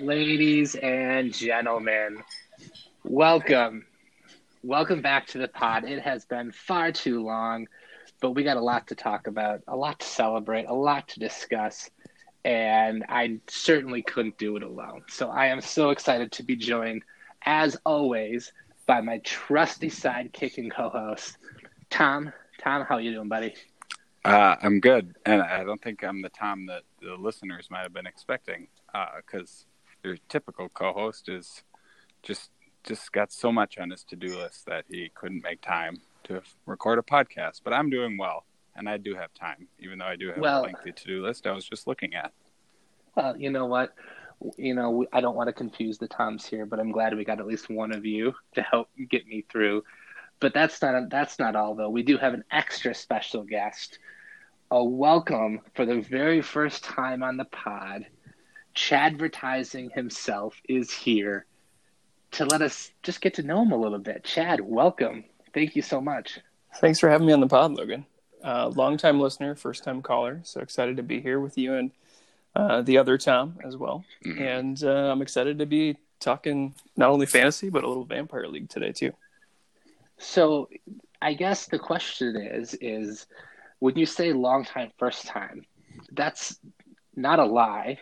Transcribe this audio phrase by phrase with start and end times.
[0.00, 2.22] ladies and gentlemen,
[3.04, 3.84] welcome.
[4.62, 5.84] Welcome back to the pod.
[5.84, 7.68] It has been far too long,
[8.20, 11.20] but we got a lot to talk about, a lot to celebrate, a lot to
[11.20, 11.90] discuss,
[12.44, 15.02] and I certainly couldn't do it alone.
[15.08, 17.02] So I am so excited to be joined,
[17.42, 18.52] as always,
[18.86, 21.38] by my trusty sidekick and co-host,
[21.90, 22.32] Tom.
[22.58, 23.54] Tom, how you doing, buddy?
[24.24, 27.94] Uh, I'm good, and I don't think I'm the Tom that the listeners might have
[27.94, 28.66] been expecting,
[29.16, 29.70] because uh,
[30.02, 31.62] your typical co-host is
[32.22, 32.50] just
[32.84, 36.98] just got so much on his to-do list that he couldn't make time to record
[36.98, 37.60] a podcast.
[37.64, 38.44] But I'm doing well,
[38.76, 41.46] and I do have time, even though I do have well, a lengthy to-do list.
[41.46, 42.32] I was just looking at.
[43.14, 43.94] Well, you know what,
[44.56, 47.40] you know I don't want to confuse the Toms here, but I'm glad we got
[47.40, 49.82] at least one of you to help get me through
[50.40, 51.90] but that's not that's not all though.
[51.90, 53.98] We do have an extra special guest,
[54.70, 58.06] a welcome for the very first time on the pod.
[58.74, 61.46] Chadvertising himself is here
[62.32, 64.24] to let us just get to know him a little bit.
[64.24, 65.24] Chad, welcome.
[65.54, 66.38] Thank you so much.
[66.76, 68.06] Thanks for having me on the pod, Logan.
[68.44, 70.40] Uh, long time listener, first time caller.
[70.44, 71.90] So excited to be here with you and
[72.54, 74.04] uh, the other Tom as well.
[74.24, 74.42] Mm-hmm.
[74.42, 78.68] And uh, I'm excited to be talking not only fantasy, but a little Vampire League
[78.68, 79.12] today, too.
[80.18, 80.68] So
[81.22, 83.26] I guess the question is is
[83.78, 85.64] when you say long time first time,
[86.12, 86.58] that's
[87.16, 87.98] not a lie.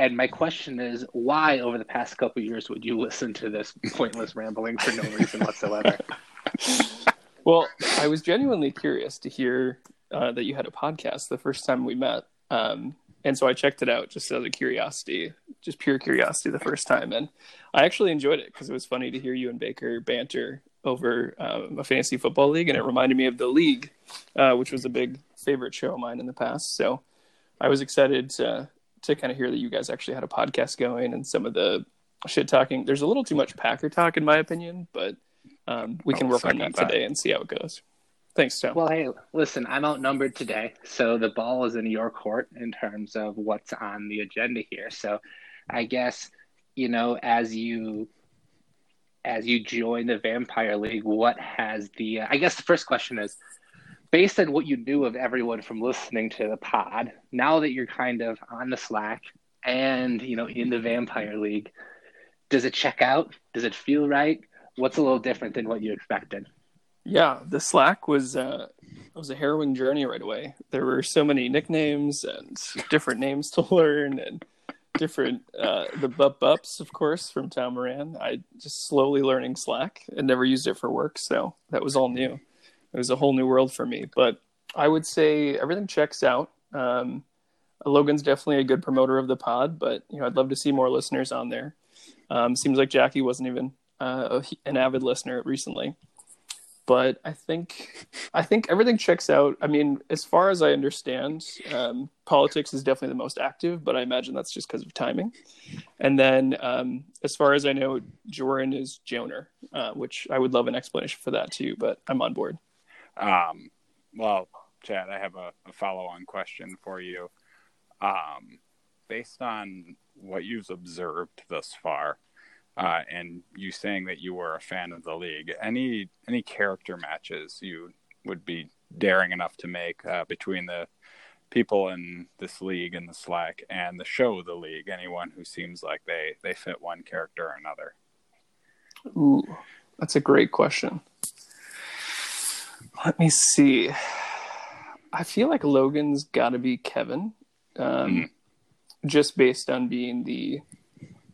[0.00, 3.74] And my question is, why over the past couple years would you listen to this
[3.92, 5.98] pointless rambling for no reason whatsoever?
[7.44, 9.78] well, I was genuinely curious to hear
[10.10, 13.52] uh, that you had a podcast the first time we met, um, and so I
[13.52, 17.28] checked it out just out of curiosity, just pure curiosity, the first time, and
[17.74, 21.34] I actually enjoyed it because it was funny to hear you and Baker banter over
[21.38, 23.90] um, a fantasy football league, and it reminded me of the league,
[24.34, 26.74] uh, which was a big favorite show of mine in the past.
[26.74, 27.02] So
[27.60, 28.70] I was excited to
[29.02, 31.54] to kind of hear that you guys actually had a podcast going and some of
[31.54, 31.84] the
[32.26, 32.84] shit talking.
[32.84, 35.16] There's a little too much Packer talk, in my opinion, but
[35.66, 37.82] um, we can work on that today and see how it goes.
[38.36, 38.74] Thanks, Tom.
[38.74, 43.16] Well, hey, listen, I'm outnumbered today, so the ball is in your court in terms
[43.16, 44.90] of what's on the agenda here.
[44.90, 45.20] So
[45.68, 46.30] I guess
[46.76, 48.08] you know as you
[49.24, 52.20] as you join the Vampire League, what has the?
[52.20, 53.36] Uh, I guess the first question is,
[54.10, 57.86] based on what you knew of everyone from listening to the pod, now that you're
[57.86, 59.22] kind of on the Slack
[59.64, 61.70] and you know in the Vampire League,
[62.48, 63.34] does it check out?
[63.54, 64.40] Does it feel right?
[64.76, 66.46] What's a little different than what you expected?
[67.04, 68.66] Yeah, the Slack was uh,
[69.14, 70.54] was a harrowing journey right away.
[70.70, 74.44] There were so many nicknames and different names to learn, and
[74.96, 78.16] different uh, the bup bups, of course, from Tom Moran.
[78.20, 82.08] I just slowly learning Slack and never used it for work, so that was all
[82.08, 82.38] new.
[82.92, 84.06] It was a whole new world for me.
[84.14, 84.40] But
[84.74, 86.50] I would say everything checks out.
[86.72, 87.24] Um,
[87.84, 90.72] Logan's definitely a good promoter of the pod, but you know I'd love to see
[90.72, 91.74] more listeners on there.
[92.28, 95.94] Um, seems like Jackie wasn't even uh, an avid listener recently,
[96.86, 99.56] but I think I think everything checks out.
[99.62, 103.96] I mean, as far as I understand, um, politics is definitely the most active, but
[103.96, 105.32] I imagine that's just because of timing.
[106.00, 110.52] And then, um, as far as I know, Joran is Joner, uh, which I would
[110.52, 111.76] love an explanation for that too.
[111.78, 112.58] But I'm on board.
[113.16, 113.70] Um,
[114.16, 114.48] well,
[114.82, 117.30] Chad, I have a, a follow-on question for you.
[118.00, 118.60] Um,
[119.08, 122.18] based on what you've observed thus far,
[122.76, 125.52] uh, and you saying that you were a fan of the league.
[125.60, 127.90] Any any character matches you
[128.24, 130.86] would be daring enough to make uh, between the
[131.50, 134.88] people in this league and the Slack and the show, the league?
[134.88, 137.94] Anyone who seems like they they fit one character or another.
[139.18, 139.42] Ooh,
[139.98, 141.00] that's a great question.
[143.04, 143.90] Let me see.
[145.12, 147.32] I feel like Logan's got to be Kevin,
[147.76, 148.30] um, mm.
[149.06, 150.60] just based on being the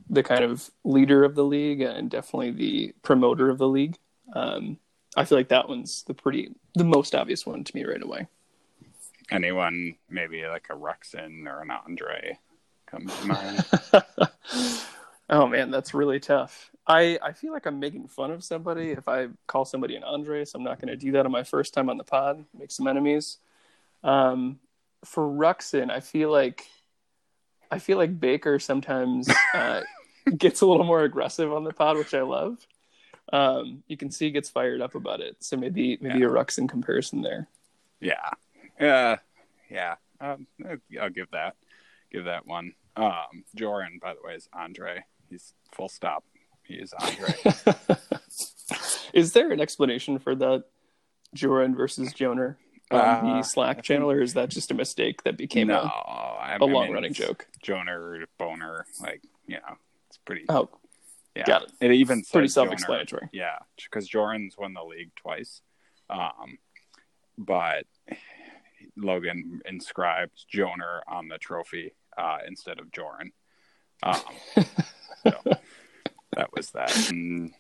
[0.09, 3.97] the kind of leader of the league and definitely the promoter of the league.
[4.34, 4.78] Um,
[5.16, 8.28] I feel like that one's the pretty the most obvious one to me right away.
[9.30, 12.39] Anyone maybe like a Ruxin or an Andre
[12.86, 13.65] comes to mind.
[15.28, 16.70] oh man, that's really tough.
[16.86, 20.44] I, I feel like I'm making fun of somebody if I call somebody an Andre,
[20.44, 22.44] so I'm not going to do that on my first time on the pod.
[22.56, 23.38] Make some enemies.
[24.04, 24.60] Um,
[25.04, 26.66] for Ruxin, I feel like
[27.70, 29.82] I feel like Baker sometimes uh,
[30.38, 32.64] gets a little more aggressive on the pod, which I love.
[33.32, 35.36] Um, you can see he gets fired up about it.
[35.40, 36.26] So maybe maybe yeah.
[36.26, 37.48] a Ruxin comparison there.
[38.00, 38.30] Yeah,
[38.80, 39.16] yeah,
[39.68, 39.96] yeah.
[40.20, 40.46] Um,
[41.00, 41.56] I'll give that
[42.12, 42.74] give that one.
[42.96, 45.04] Um, Joran, by the way, is Andre.
[45.28, 46.24] He's full stop.
[46.62, 47.34] He is Andre.
[49.12, 50.64] is there an explanation for that
[51.34, 52.58] Joran versus Joner
[52.90, 56.58] on uh, the Slack channel, or is that just a mistake that became no, a,
[56.60, 57.46] a long running joke?
[57.62, 59.76] Joner, Boner, like you know,
[60.08, 60.44] it's pretty.
[60.48, 60.68] Oh,
[61.34, 61.44] yeah.
[61.44, 61.72] got it.
[61.80, 63.28] It even Pretty self-explanatory.
[63.32, 65.60] Yeah, because Joran's won the league twice,
[66.08, 66.58] um,
[67.38, 67.84] but
[68.96, 73.32] Logan inscribed Joner on the trophy uh, instead of Joran.
[74.03, 74.21] Um,
[75.22, 75.33] so
[76.33, 77.10] that was that.
[77.10, 77.53] And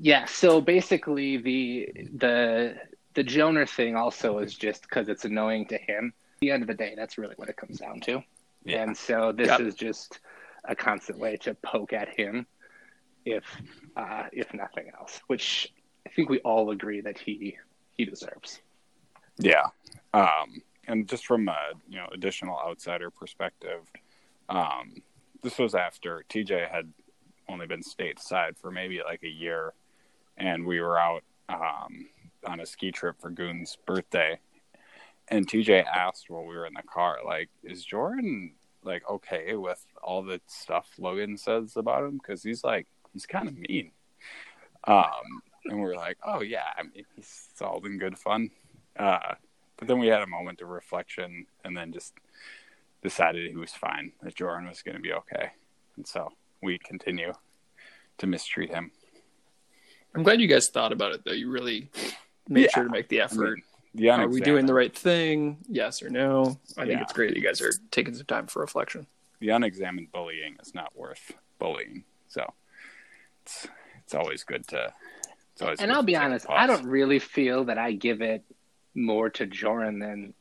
[0.00, 2.76] Yeah, so basically the the
[3.14, 6.12] the Joner thing also is just because it's annoying to him.
[6.34, 8.22] At the end of the day, that's really what it comes down to.
[8.64, 8.82] Yeah.
[8.82, 9.66] And so this it.
[9.66, 10.20] is just
[10.64, 12.46] a constant way to poke at him,
[13.24, 13.44] if
[13.96, 15.72] uh, if nothing else, which
[16.06, 17.56] I think we all agree that he
[17.96, 18.60] he deserves.
[19.38, 19.66] Yeah.
[20.14, 21.58] Um, and just from a
[21.88, 23.80] you know additional outsider perspective,
[24.48, 25.02] um,
[25.42, 26.92] this was after TJ had
[27.48, 29.74] only been stateside for maybe like a year,
[30.36, 32.08] and we were out um,
[32.46, 34.38] on a ski trip for Goon's birthday,
[35.28, 39.84] and TJ asked while we were in the car, like, "Is Jordan like okay with
[40.02, 42.18] all the stuff Logan says about him?
[42.18, 43.92] Because he's like he's kind of mean."
[44.84, 48.50] Um, and we were like, "Oh yeah, I mean, he's all in good fun."
[48.96, 49.34] Uh,
[49.76, 52.12] but then we had a moment of reflection and then just
[53.02, 55.50] decided he was fine, that Jordan was going to be okay.
[55.96, 56.32] And so
[56.62, 57.32] we continue
[58.18, 58.90] to mistreat him.
[60.14, 61.32] I'm glad you guys thought about it though.
[61.32, 61.90] You really
[62.48, 62.70] made Yeah.
[62.74, 63.56] sure to make the I effort.
[63.56, 63.64] mean,
[63.94, 65.58] the Are we doing the right thing?
[65.68, 66.58] Yes or no?
[66.76, 67.02] I think Yeah.
[67.02, 69.06] it's great that you guys are taking some time for reflection.
[69.40, 72.04] The unexamined bullying is not worth bullying.
[72.28, 72.52] So
[73.42, 73.66] it's
[74.04, 74.92] it's always good to.
[75.52, 76.56] It's always And good I'll to be honest, pause.
[76.58, 78.44] I don't really feel that I give it
[78.94, 80.34] more to Joran than.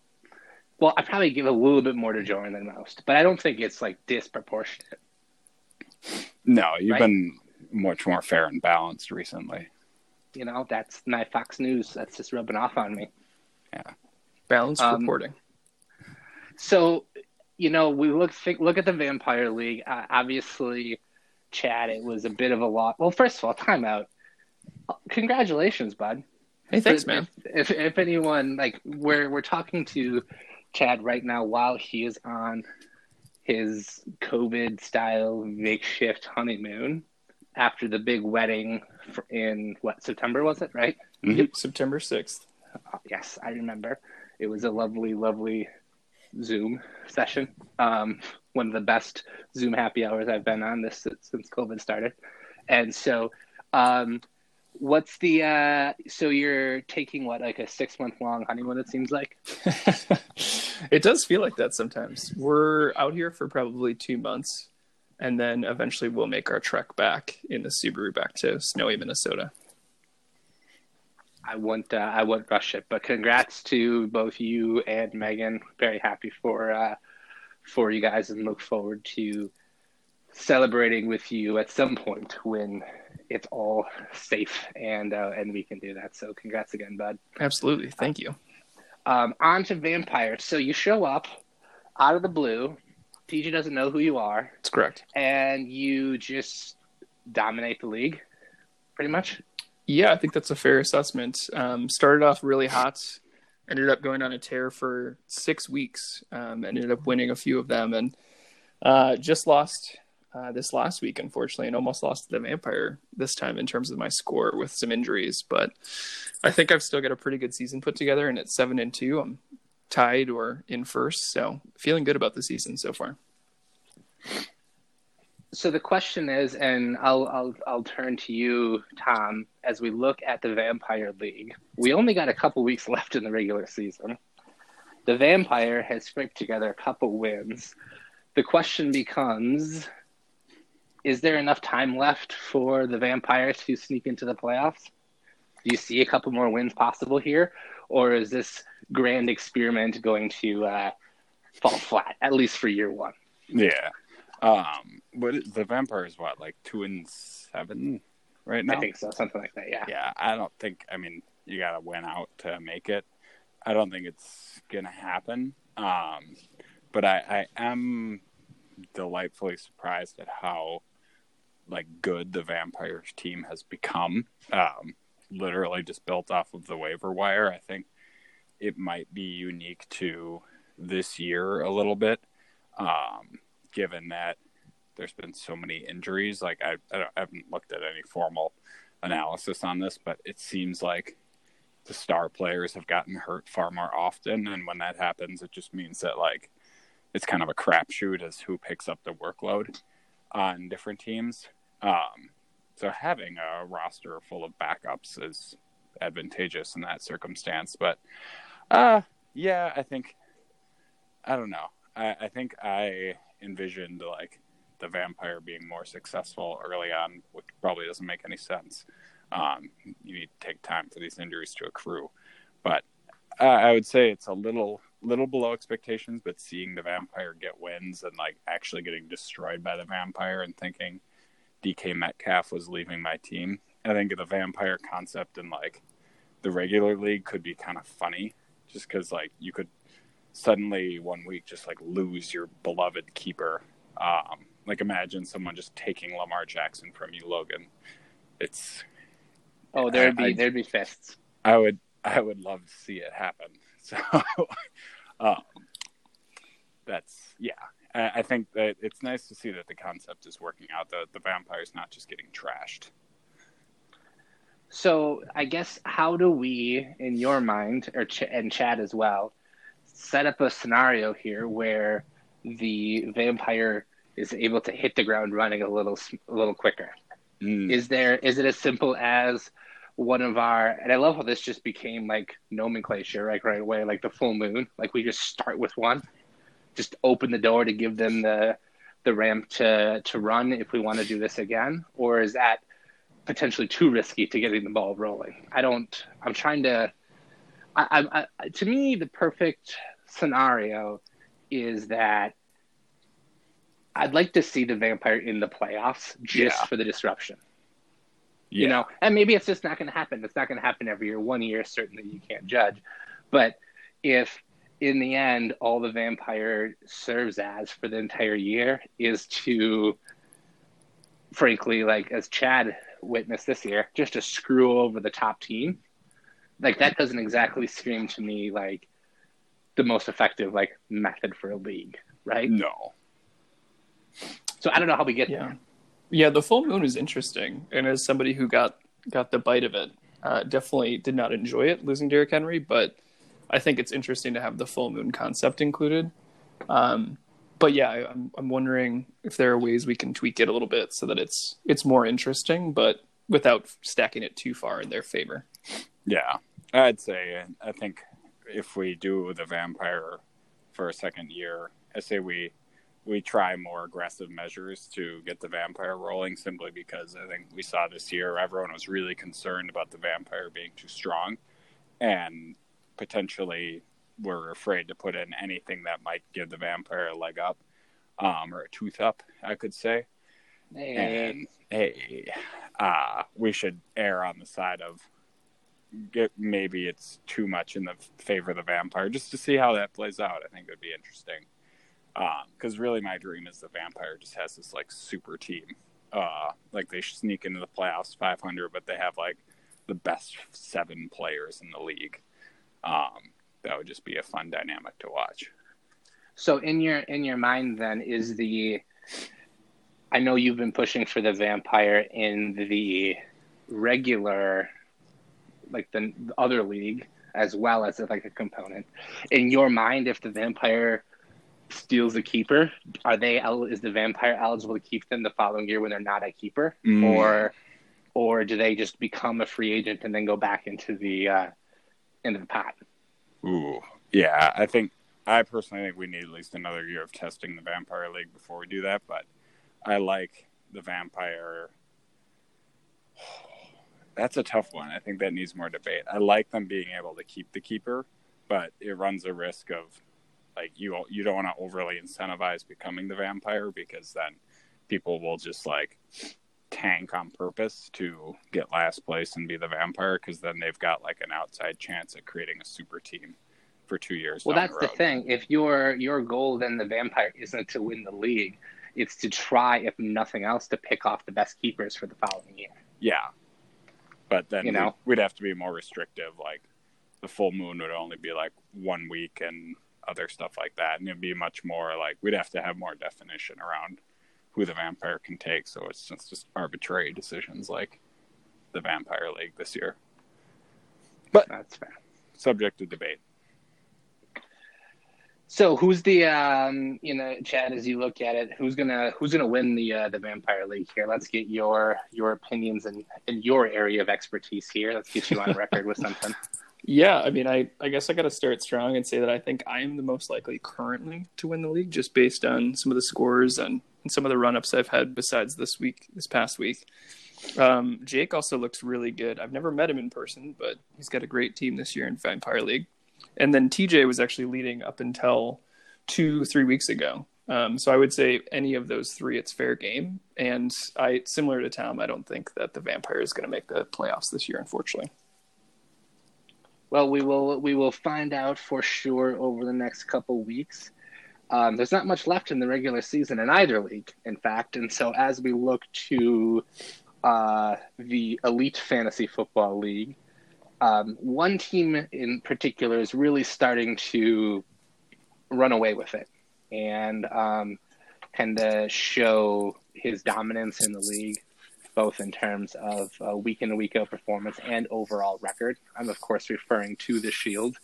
[0.79, 3.41] Well, I probably give a little bit more to Joran than most, but I don't
[3.41, 4.99] think it's like disproportionate.
[6.45, 6.99] No, you've Right.
[6.99, 7.37] been
[7.71, 9.67] much more fair and balanced recently.
[10.33, 11.93] You know, that's my Fox News.
[11.93, 13.09] That's just rubbing off on me.
[13.73, 13.83] Yeah,
[14.47, 15.33] balanced Um, reporting.
[16.57, 17.05] So,
[17.57, 19.83] you know, we look think, look at the Vampire League.
[19.85, 20.99] Uh, obviously,
[21.51, 22.97] Chad, it was a bit of a lot.
[22.99, 24.05] Well, first of all, timeout.
[25.09, 26.23] Congratulations, bud.
[26.71, 27.27] Hey, thanks, If- man.
[27.45, 30.23] If, if anyone like we're we're talking to
[30.74, 32.63] Chad right now while he is on
[33.44, 37.04] his COVID style makeshift honeymoon
[37.56, 38.81] after the big wedding
[39.30, 40.98] in what September was it right?
[41.24, 41.38] Mhm.
[41.38, 42.45] Yep, September 6th.
[42.94, 44.00] Uh, yes, I remember.
[44.38, 45.68] It was a lovely, lovely
[46.44, 47.48] Zoom session.
[47.80, 48.19] Um,
[48.54, 49.24] one of the best
[49.57, 52.13] Zoom happy hours I've been on this since COVID started.
[52.68, 53.31] And so,
[53.74, 54.22] um,
[54.74, 55.44] what's the?
[55.44, 58.77] Uh, so you're taking what, like a six month long honeymoon?
[58.77, 59.38] It seems like.
[60.92, 62.33] it does feel like that sometimes.
[62.36, 64.69] We're out here for probably two months,
[65.19, 69.51] and then eventually we'll make our trek back in the Subaru back to snowy Minnesota.
[71.44, 71.94] I won't.
[71.94, 72.86] Uh, I won't rush it.
[72.89, 75.62] But congrats to both you and Megan.
[75.80, 76.95] Very happy for uh,
[77.63, 79.51] for you guys, and look forward to
[80.31, 82.83] celebrating with you at some point when
[83.29, 86.15] it's all safe and uh, and we can do that.
[86.15, 87.17] So congrats again, bud.
[87.39, 87.89] Absolutely.
[87.89, 88.35] Thank you.
[89.05, 90.43] Um, on to vampires.
[90.43, 91.27] So you show up
[91.99, 92.77] out of the blue.
[93.27, 95.03] TJ doesn't know who you are, That's correct.
[95.15, 96.77] and you just
[97.31, 98.19] dominate the league,
[98.95, 99.39] pretty much.
[99.86, 101.48] Yeah, I think that's a fair assessment.
[101.53, 103.19] Um, started off really hot,
[103.69, 107.59] ended up going on a tear for six weeks, um, ended up winning a few
[107.59, 108.17] of them, and
[108.81, 109.98] uh, just lost
[110.33, 113.89] uh, this last week, unfortunately, and almost lost to the Vampire this time in terms
[113.89, 115.43] of my score with some injuries.
[115.48, 115.71] But
[116.43, 118.93] I think I've still got a pretty good season put together, and at seven and
[118.93, 119.39] two, I'm
[119.89, 123.17] tied or in first, so feeling good about the season so far.
[125.51, 130.19] So the question is, and I'll I'll I'll turn to you, Tom, as we look
[130.25, 131.55] at the Vampire League.
[131.75, 134.17] We only got a couple weeks left in the regular season.
[135.05, 137.74] The Vampire has scraped together a couple wins.
[138.36, 139.89] The question becomes:
[141.03, 144.84] Is there enough time left for the Vampires to sneak into the playoffs?
[145.63, 147.51] Do you see a couple more wins possible here,
[147.89, 150.91] or is this grand experiment going to uh,
[151.62, 153.13] fall flat, at least for year one?
[153.48, 153.89] Yeah.
[154.41, 158.00] Um, but the Vampires what, like two and seven
[158.46, 158.77] right now?
[158.77, 159.65] I think so, something like that.
[159.70, 159.86] Yeah.
[159.88, 160.86] Yeah, I don't think.
[160.91, 163.06] I mean, you got to win out to make it.
[163.65, 165.53] I don't think it's gonna happen.
[165.75, 166.36] Um,
[166.91, 168.22] but I, I am
[168.94, 170.82] delightfully surprised at how
[171.69, 174.25] like good the vampires team has become.
[174.51, 174.95] Um,
[175.31, 177.51] literally just built off of the waiver wire.
[177.51, 177.85] I think
[178.59, 180.41] it might be unique to
[180.77, 182.19] this year a little bit,
[182.77, 183.39] um,
[183.71, 184.38] given that
[184.95, 186.41] there's been so many injuries.
[186.41, 188.53] Like I, I, I haven't looked at any formal
[189.03, 191.17] analysis on this, but it seems like
[191.85, 195.73] the star players have gotten hurt far more often, and when that happens, it just
[195.73, 196.49] means that like
[197.13, 199.81] it's kind of a crapshoot as who picks up the workload.
[200.31, 201.47] on different teams.
[201.81, 202.29] Um,
[202.75, 205.55] so having a roster full of backups is
[206.01, 207.75] advantageous in that circumstance.
[207.77, 208.00] But
[208.71, 209.01] uh,
[209.33, 210.15] yeah, I think
[211.25, 211.67] I don't know.
[211.95, 214.39] I, I think I envisioned like
[214.79, 218.86] the vampire being more successful early on, which probably doesn't make any sense.
[219.31, 219.69] Um,
[220.03, 222.09] you need to take time for these injuries to accrue,
[222.63, 222.83] but
[223.39, 226.21] uh, I would say it's a little little below expectations.
[226.24, 230.55] But seeing the vampire get wins and like actually getting destroyed by the vampire and
[230.57, 231.00] thinking
[231.63, 235.82] DK Metcalf was leaving my team, I think the vampire concept in like
[236.42, 238.34] the regular league could be kind of funny,
[238.68, 239.68] just because like you could
[240.34, 243.62] suddenly one week just like lose your beloved keeper.
[243.98, 247.68] Um, like imagine someone just taking Lamar Jackson from you, Logan.
[248.39, 248.84] It's
[249.74, 251.18] oh, there'd be I, there'd be fists.
[251.44, 253.48] I would I would love to see it happen.
[253.82, 253.98] So
[255.20, 255.42] um,
[256.86, 257.54] that's yeah.
[257.96, 260.89] I, think that it's nice to see that the concept is working out.
[260.89, 262.89] That the the vampire's not just getting trashed.
[264.69, 269.34] So I guess how do we, in your mind, or ch- and Chad as well,
[269.86, 272.03] set up a scenario here where
[272.43, 276.91] the vampire is able to hit the ground running a little a little quicker?
[277.41, 277.72] Mm.
[277.72, 279.50] Is there is it as simple as
[279.96, 283.84] one of our and I love how this just became like nomenclature like right away
[283.84, 286.01] like the full moon like we just start with one
[286.75, 288.57] just open the door to give them the
[289.03, 292.57] the ramp to to run if we want to do this again or is that
[293.25, 296.91] potentially too risky to getting the ball rolling I don't I'm trying to
[297.75, 301.01] I, I, to me the perfect scenario
[301.49, 302.33] is that
[303.95, 306.65] I'd like to see the vampire in the playoffs just yeah.
[306.65, 307.38] for the disruption.
[308.49, 308.61] Yeah.
[308.61, 310.23] You know, and maybe it's just not going to happen.
[310.23, 311.19] It's not going to happen every year.
[311.19, 312.81] One year, certainly you can't judge.
[313.29, 313.55] But
[314.01, 314.41] if
[314.81, 319.98] in the end, all the vampire serves as for the entire year is to,
[321.33, 325.79] frankly, like as Chad witnessed this year, just to screw over the top team,
[326.62, 328.88] like that doesn't exactly scream to me like
[329.75, 332.50] the most effective like method for a league, right?
[332.50, 332.93] No.
[334.59, 335.39] So I don't know how we get yeah.
[335.39, 335.57] there.
[336.12, 338.77] Yeah, the full moon is interesting, and as somebody who got
[339.12, 339.91] got the bite of it,
[340.24, 342.95] uh, definitely did not enjoy it losing Derrick Henry, but
[343.50, 346.12] I think it's interesting to have the full moon concept included.
[346.68, 347.18] Um,
[347.58, 350.53] but yeah, I, I'm I'm wondering if there are ways we can tweak it a
[350.53, 354.89] little bit so that it's it's more interesting, but without stacking it too far in
[354.89, 355.46] their favor.
[356.06, 356.38] Yeah,
[356.74, 358.01] I'd say I think
[358.51, 360.18] if we do the vampire
[360.74, 362.51] for a second year, I say we
[363.06, 367.63] we try more aggressive measures to get the vampire rolling simply because I think we
[367.63, 371.38] saw this year everyone was really concerned about the vampire being too strong
[372.00, 372.56] and
[373.00, 373.82] potentially
[374.22, 377.58] were afraid to put in anything that might give the vampire a leg up
[378.20, 380.06] um, or a tooth up, I could say.
[380.75, 381.29] Hey.
[381.29, 382.25] And hey,
[382.79, 385.00] uh, we should err on the side of
[386.12, 389.74] get, maybe it's too much in the favor of the vampire just to see how
[389.75, 390.41] that plays out.
[390.46, 391.46] I think it would be interesting
[392.13, 395.63] because um, really my dream is the vampire just has this like super team
[396.12, 399.38] uh, like they sneak into the playoffs 500 but they have like
[399.88, 402.22] the best seven players in the league
[402.83, 403.19] um,
[403.63, 405.45] that would just be a fun dynamic to watch.
[406.36, 408.81] So in your in your mind then is the
[410.12, 413.15] i know you've been pushing for the vampire in the
[413.67, 414.69] regular
[415.71, 418.86] like the, the other league as well as like a component.
[419.31, 421.03] In your mind if the vampire
[421.69, 422.71] steals a keeper,
[423.05, 423.38] are they
[423.69, 426.75] is the vampire eligible to keep them the following year when they're not a keeper,
[426.86, 427.03] mm.
[427.03, 427.53] or
[428.13, 431.48] or do they just become a free agent and then go back into the uh,
[432.23, 432.75] into the pot?
[433.45, 433.79] Ooh,
[434.11, 434.91] yeah, I think
[435.25, 438.59] I personally think we need at least another year of testing the vampire league before
[438.59, 439.01] we do that.
[439.07, 439.25] But
[439.85, 441.69] I like the vampire.
[444.15, 444.89] That's a tough one.
[444.89, 446.03] I think that needs more debate.
[446.11, 448.05] I like them being able to keep the keeper,
[448.49, 450.01] but it runs a risk of
[450.57, 454.35] like you you don't want to overly incentivize becoming the vampire because then
[454.89, 455.97] people will just like
[456.71, 461.03] tank on purpose to get last place and be the vampire because then they've got
[461.03, 463.35] like an outside chance at creating a super team
[463.85, 464.45] for two years.
[464.45, 465.25] Well, that's the, the, thing.
[465.27, 468.57] If your your goal then the vampire isn't to win the league,
[468.95, 472.57] it's to try, if nothing else, to pick off the best keepers for the following
[472.57, 472.69] year.
[472.99, 473.27] Yeah,
[474.29, 476.33] but then you know we'd, we'd have to be more restrictive.
[476.41, 476.61] Like
[477.21, 479.75] the full moon would only be like one week, and
[480.07, 482.95] other stuff like that, and it'd be much more like we'd have to have more
[482.95, 483.99] definition around
[484.60, 485.68] who the vampire can take.
[485.68, 488.01] So it's just, just arbitrary decisions like
[488.74, 489.96] the Vampire League this year.
[491.32, 491.94] But that's fair.
[492.36, 493.20] Subject to debate.
[495.48, 499.32] So who's the um, you know Chad as you look at it who's gonna who's
[499.32, 501.08] gonna win the uh, the Vampire League here?
[501.08, 502.98] Let's get your your opinions and
[503.28, 504.94] in, in your area of expertise here.
[504.94, 506.36] Let's get you on record with something.
[506.86, 509.38] Yeah, I mean, I, I guess I got to start strong and say that I
[509.38, 512.89] think I am the most likely currently to win the league, just based on some
[512.89, 516.08] of the scores and, and some of the run ups I've had besides this week,
[516.13, 516.86] this past week.
[517.58, 519.39] Um, Jake also looks really good.
[519.39, 522.18] I've never met him in person, but he's got a great team this year in
[522.18, 522.88] Vampire League.
[523.38, 525.62] And then TJ was actually leading up until
[526.08, 527.25] two, three weeks ago.
[527.48, 530.20] Um, so I would say any of those three, it's fair game.
[530.38, 533.68] And I, similar to Tom, I don't think that the Vampire is going to make
[533.68, 535.12] the playoffs this year, unfortunately.
[536.91, 540.91] Well, we will we will find out for sure over the next couple weeks.
[541.51, 544.91] Um, there's not much left in the regular season in either league, in fact, and
[544.91, 546.63] so as we look to
[547.24, 550.15] uh, the Elite Fantasy Football League,
[550.82, 554.63] um, one team in particular is really starting to
[555.50, 556.29] run away with it
[556.72, 557.77] and um,
[558.34, 561.41] kind of show his dominance in the league
[561.96, 565.77] both in terms of uh, week in and week out performance and overall record.
[565.98, 567.77] I'm of course referring to the Shield,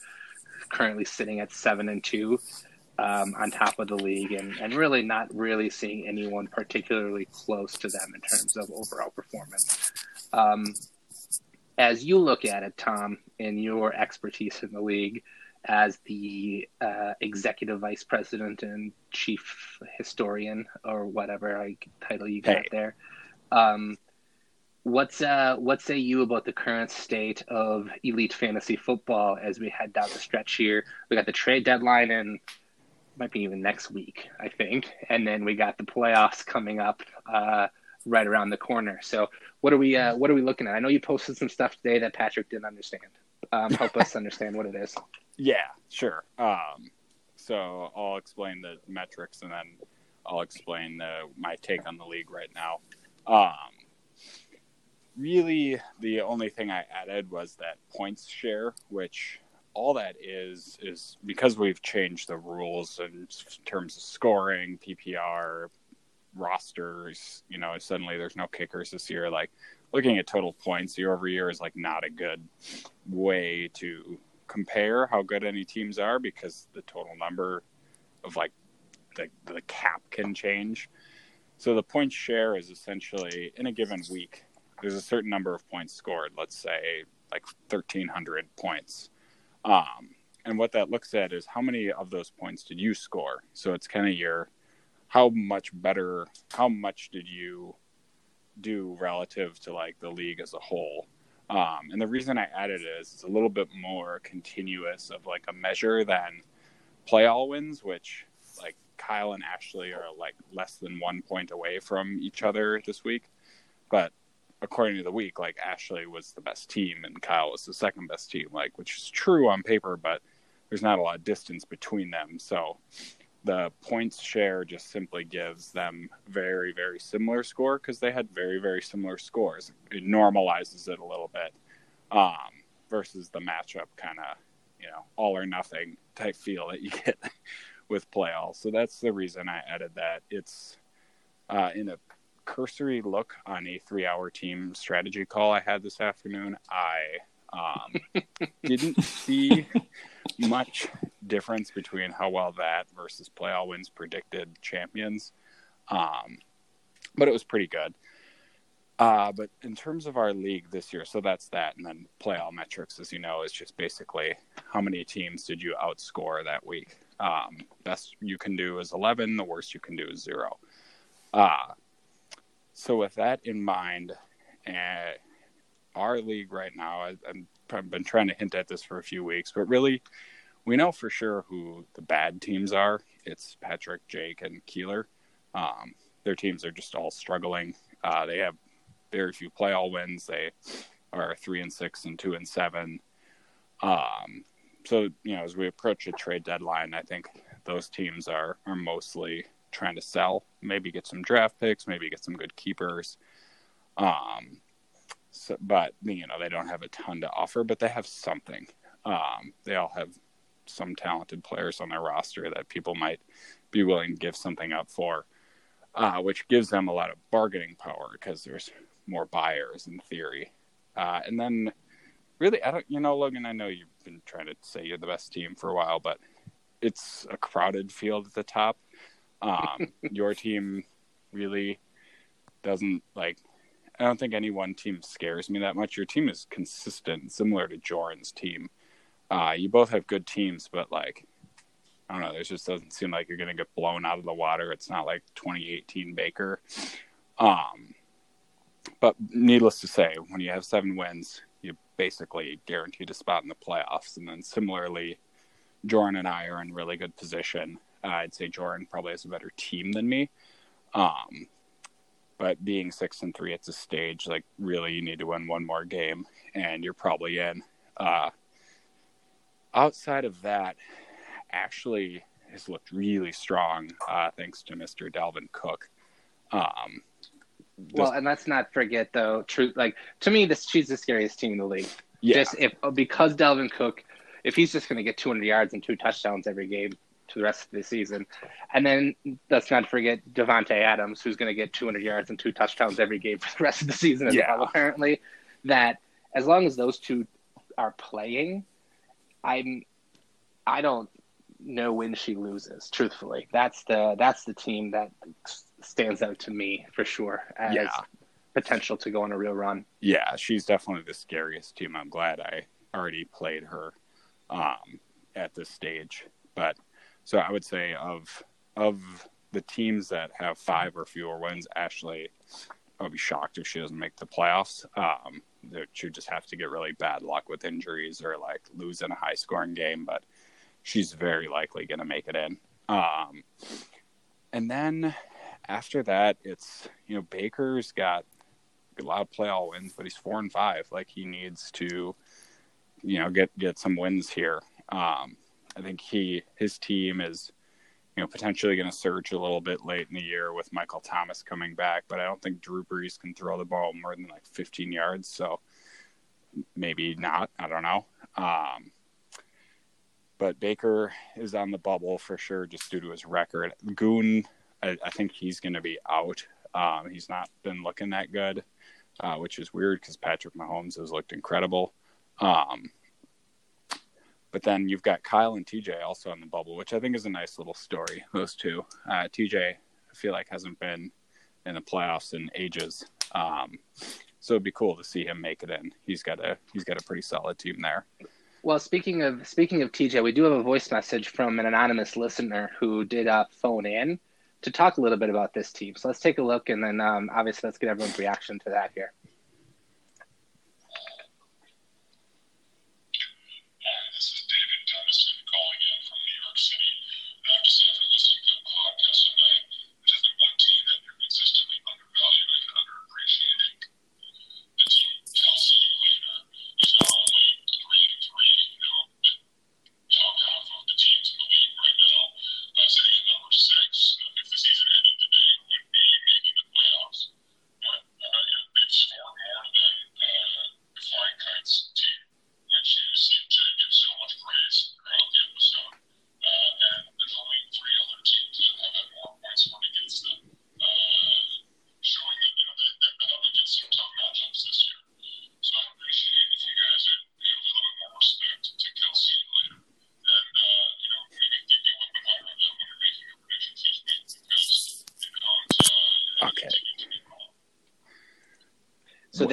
[0.70, 2.40] currently sitting at seven and two
[2.98, 7.74] um, on top of the league, and, and really not really seeing anyone particularly close
[7.74, 9.92] to them in terms of overall performance.
[10.34, 10.74] Um,
[11.78, 15.24] as you look at it, Tom, in your expertise in the league,
[15.66, 22.58] as the uh, executive vice president and chief historian or whatever like, title you got
[22.58, 22.68] hey.
[22.72, 22.96] there.
[23.52, 23.98] Um,
[24.86, 29.68] What's uh what say you about the current state of elite fantasy football as we
[29.68, 30.86] head down the stretch here?
[31.10, 32.40] We got the trade deadline and
[33.18, 37.02] might be even next week, I think, and then we got the playoffs coming up
[37.32, 37.68] uh,
[38.06, 39.00] right around the corner.
[39.02, 39.30] So
[39.62, 40.76] what are we uh, what are we looking at?
[40.76, 43.04] I know you posted some stuff today that Patrick didn't understand.
[43.52, 44.96] Um, help us understand what it is.
[45.38, 46.24] Yeah, sure.
[46.38, 46.90] Um,
[47.36, 49.78] so I'll explain the metrics and then
[50.26, 52.80] I'll explain the, my take on the league right now.
[53.28, 53.76] Um,
[55.18, 59.40] really the only thing I added was that points share, which
[59.76, 63.28] all that is is because we've changed the rules in
[63.66, 65.68] terms of scoring, PPR,
[66.34, 67.44] rosters.
[67.50, 69.30] You know, suddenly there's no kickers this year.
[69.30, 69.52] Like
[69.94, 72.42] looking at total points year over year is like not a good
[73.08, 77.64] way to compare how good any teams are because the total number
[78.24, 78.52] of like
[79.16, 80.90] the the cap can change.
[81.58, 84.46] So the point share is essentially in a given week
[84.82, 89.10] there's a certain number of points scored, let's say like 1,300 points.
[89.66, 90.12] Um,
[90.46, 93.44] and what that looks at is how many of those points did you score?
[93.54, 94.50] So it's kind of your
[95.08, 97.76] how much better, how much did you
[98.62, 101.08] do relative to like the league as a whole?
[101.50, 105.26] Um, and the reason I added it is it's a little bit more continuous of
[105.26, 106.42] like a measure than
[107.06, 108.26] play all wins, which
[108.62, 113.04] like Kyle and Ashley are like less than one point away from each other this
[113.04, 113.24] week.
[113.90, 114.12] But
[114.66, 118.08] according to the week, like Ashley was the best team and Kyle was the second
[118.08, 120.22] best team, like which is true on paper, but
[120.70, 122.38] there's not a lot of distance between them.
[122.40, 122.78] So
[123.46, 128.60] the points share just simply gives them very, very similar score because they had very,
[128.60, 129.72] very similar scores.
[129.92, 131.54] It normalizes it a little bit
[132.12, 134.38] um, versus the matchup kind of,
[134.82, 137.18] you know, all or nothing type feel that you get
[137.88, 138.56] with playoffs.
[138.58, 140.24] So that's the reason I added that.
[140.32, 140.78] It's
[141.48, 141.98] uh, in a
[142.46, 147.00] cursory look on a three hour team strategy call I had this afternoon, I
[147.54, 148.24] um,
[148.64, 149.68] didn't see
[150.40, 150.88] much
[151.26, 155.32] difference between how well that versus play all wins predicted champions.
[155.90, 156.38] Um,
[157.16, 157.94] but it was pretty good.
[158.98, 161.76] Uh, but in terms of our league this year, so that's that.
[161.76, 164.36] And then play all metrics, as you know, is just basically
[164.72, 166.96] how many teams did you outscore that week.
[167.20, 170.58] Um, best you can do is 11, the worst you can do is zero.
[171.34, 171.74] Uh,
[172.76, 174.12] so with that in mind,
[174.68, 175.14] uh,
[175.96, 177.16] our league right now, I,
[177.72, 180.02] I've been trying to hint at this for a few weeks, but really,
[180.66, 183.00] we know for sure who the bad teams are.
[183.26, 185.08] It's Patrick, Jake, and Keeler.
[185.54, 185.94] Um,
[186.26, 187.76] their teams are just all struggling.
[188.04, 188.56] Uh, they have
[189.10, 190.26] very few play all wins.
[190.26, 190.52] They
[191.14, 193.00] are three and six and two and seven.
[193.82, 194.44] Um,
[194.86, 197.28] so you know, as we approach a trade deadline, I think
[197.64, 202.24] those teams are are mostly trying to sell, maybe get some draft picks, maybe get
[202.24, 203.18] some good keepers.
[203.98, 204.62] Um,
[205.32, 208.68] so, but you know they don't have a ton to offer, but they have something.
[209.06, 210.10] Um, they all have
[210.66, 213.20] some talented players on their roster that people might
[213.72, 215.26] be willing to give something up for,
[215.94, 218.72] uh, which gives them a lot of bargaining power because there's
[219.08, 220.52] more buyers in theory.
[220.96, 221.72] Uh, and then,
[222.40, 225.08] really, I don't, you know, Logan, I know you've been trying to say you're the
[225.08, 226.18] best team for a while, but
[226.82, 228.78] it's a crowded field at the top.
[229.42, 230.84] Um, your team
[231.32, 231.80] really
[232.64, 233.38] doesn't like.
[234.00, 235.96] I don't think any one team scares me that much.
[235.96, 238.70] Your team is consistent, similar to Jordan's team.
[239.32, 241.26] Uh, you both have good teams, but like,
[242.10, 242.34] I don't know.
[242.34, 244.72] There just doesn't seem like you're going to get blown out of the water.
[244.72, 246.60] It's not like 2018 Baker.
[247.40, 247.96] Um,
[249.00, 253.50] but needless to say, when you have seven wins, you basically guaranteed a spot in
[253.50, 254.18] the playoffs.
[254.18, 255.18] And then similarly,
[255.86, 257.80] Jordan and I are in really good position.
[258.06, 260.30] I'd say Jordan probably has a better team than me.
[260.94, 261.48] Um,
[262.38, 265.66] but being six and three, it's a stage like really you need to win one
[265.66, 267.64] more game, and you're probably in.
[267.98, 268.30] Uh,
[269.74, 270.76] outside of that,
[271.52, 275.12] Ashley has looked really strong uh, thanks to Mr.
[275.12, 275.90] Dalvin Cook.
[276.52, 277.02] Um,
[277.94, 281.54] well, and let's not forget though, truth like to me, this she's the scariest team
[281.54, 281.90] in the league.
[282.22, 282.36] Yeah.
[282.36, 284.04] Just if because Dalvin Cook,
[284.44, 286.92] if he's just going to get 200 yards and two touchdowns every game
[287.30, 288.26] to the rest of the season,
[288.74, 289.16] and then
[289.50, 293.20] let's not forget Davante Adams, who's going to get 200 yards and two touchdowns every
[293.20, 294.56] game for the rest of the season as yeah.
[294.56, 294.64] well.
[294.64, 295.22] Apparently,
[295.66, 295.98] that
[296.34, 297.26] as long as those two
[297.78, 298.64] are playing,
[299.44, 299.84] I'm
[300.68, 301.10] I don't
[301.60, 302.90] know when she loses.
[302.90, 305.12] Truthfully, that's the that's the team that
[305.82, 307.90] stands out to me for sure as yeah.
[308.54, 309.86] potential to go on a real run.
[310.00, 311.96] Yeah, she's definitely the scariest team.
[311.96, 313.94] I'm glad I already played her
[314.50, 315.00] um,
[315.36, 316.26] at this stage.
[316.56, 316.78] But
[317.26, 318.44] so I would say of
[318.78, 319.02] of
[319.52, 322.30] the teams that have five or fewer wins, Ashley,
[323.00, 324.86] I would be shocked if she doesn't make the playoffs.
[324.98, 325.42] Um,
[325.94, 329.16] she just have to get really bad luck with injuries or like lose in a
[329.16, 330.24] high scoring game, but
[330.84, 332.58] she's very likely going to make it in.
[332.88, 333.44] Um,
[334.54, 335.16] and then
[335.68, 338.26] after that, it's you know Baker's got
[339.00, 340.88] a lot of playoff wins, but he's four and five.
[340.92, 342.16] Like he needs to,
[343.02, 344.62] you know, get get some wins here.
[344.90, 345.38] Um,
[345.76, 347.52] I think he his team is,
[348.16, 351.02] you know, potentially going to surge a little bit late in the year with Michael
[351.02, 354.28] Thomas coming back, but I don't think Drew Brees can throw the ball more than
[354.28, 355.28] like 15 yards.
[355.28, 355.60] So
[356.76, 357.50] maybe not.
[357.60, 358.06] I don't know.
[358.38, 358.92] Um,
[360.38, 363.74] but Baker is on the bubble for sure, just due to his record.
[363.96, 364.46] Goon
[364.86, 366.46] I, I think he's going to be out.
[366.74, 368.64] Um, he's not been looking that good,
[369.20, 371.94] uh, which is weird because Patrick Mahomes has looked incredible.
[372.40, 372.92] Um,
[374.56, 377.26] but then you've got Kyle and TJ also on the bubble, which I think is
[377.26, 378.24] a nice little story.
[378.34, 381.12] Those two, uh, TJ, I feel like hasn't been
[381.66, 383.74] in the playoffs in ages, um,
[384.40, 385.92] so it'd be cool to see him make it in.
[386.06, 388.06] He's got a he's got a pretty solid team there.
[388.64, 392.16] Well, speaking of speaking of TJ, we do have a voice message from an anonymous
[392.16, 394.22] listener who did uh, phone in
[394.62, 395.96] to talk a little bit about this team.
[395.98, 398.92] So let's take a look, and then um, obviously let's get everyone's reaction to that
[398.96, 399.12] here.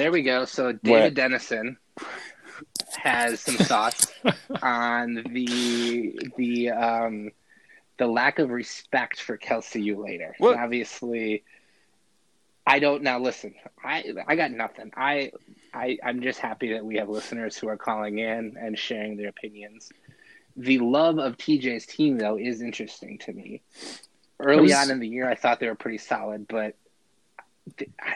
[0.03, 0.43] There we go.
[0.43, 1.13] So David what?
[1.13, 1.77] Dennison
[2.97, 4.11] has some thoughts
[4.61, 7.31] on the the um,
[7.97, 10.33] the lack of respect for Kelsey Ulater.
[10.41, 11.45] Obviously,
[12.67, 13.55] I don't now listen.
[13.81, 14.91] I I got nothing.
[14.93, 15.31] I
[15.73, 19.29] I I'm just happy that we have listeners who are calling in and sharing their
[19.29, 19.89] opinions.
[20.57, 23.61] The love of TJ's team though is interesting to me.
[24.37, 24.73] Early was...
[24.73, 26.75] on in the year, I thought they were pretty solid, but
[28.01, 28.15] I,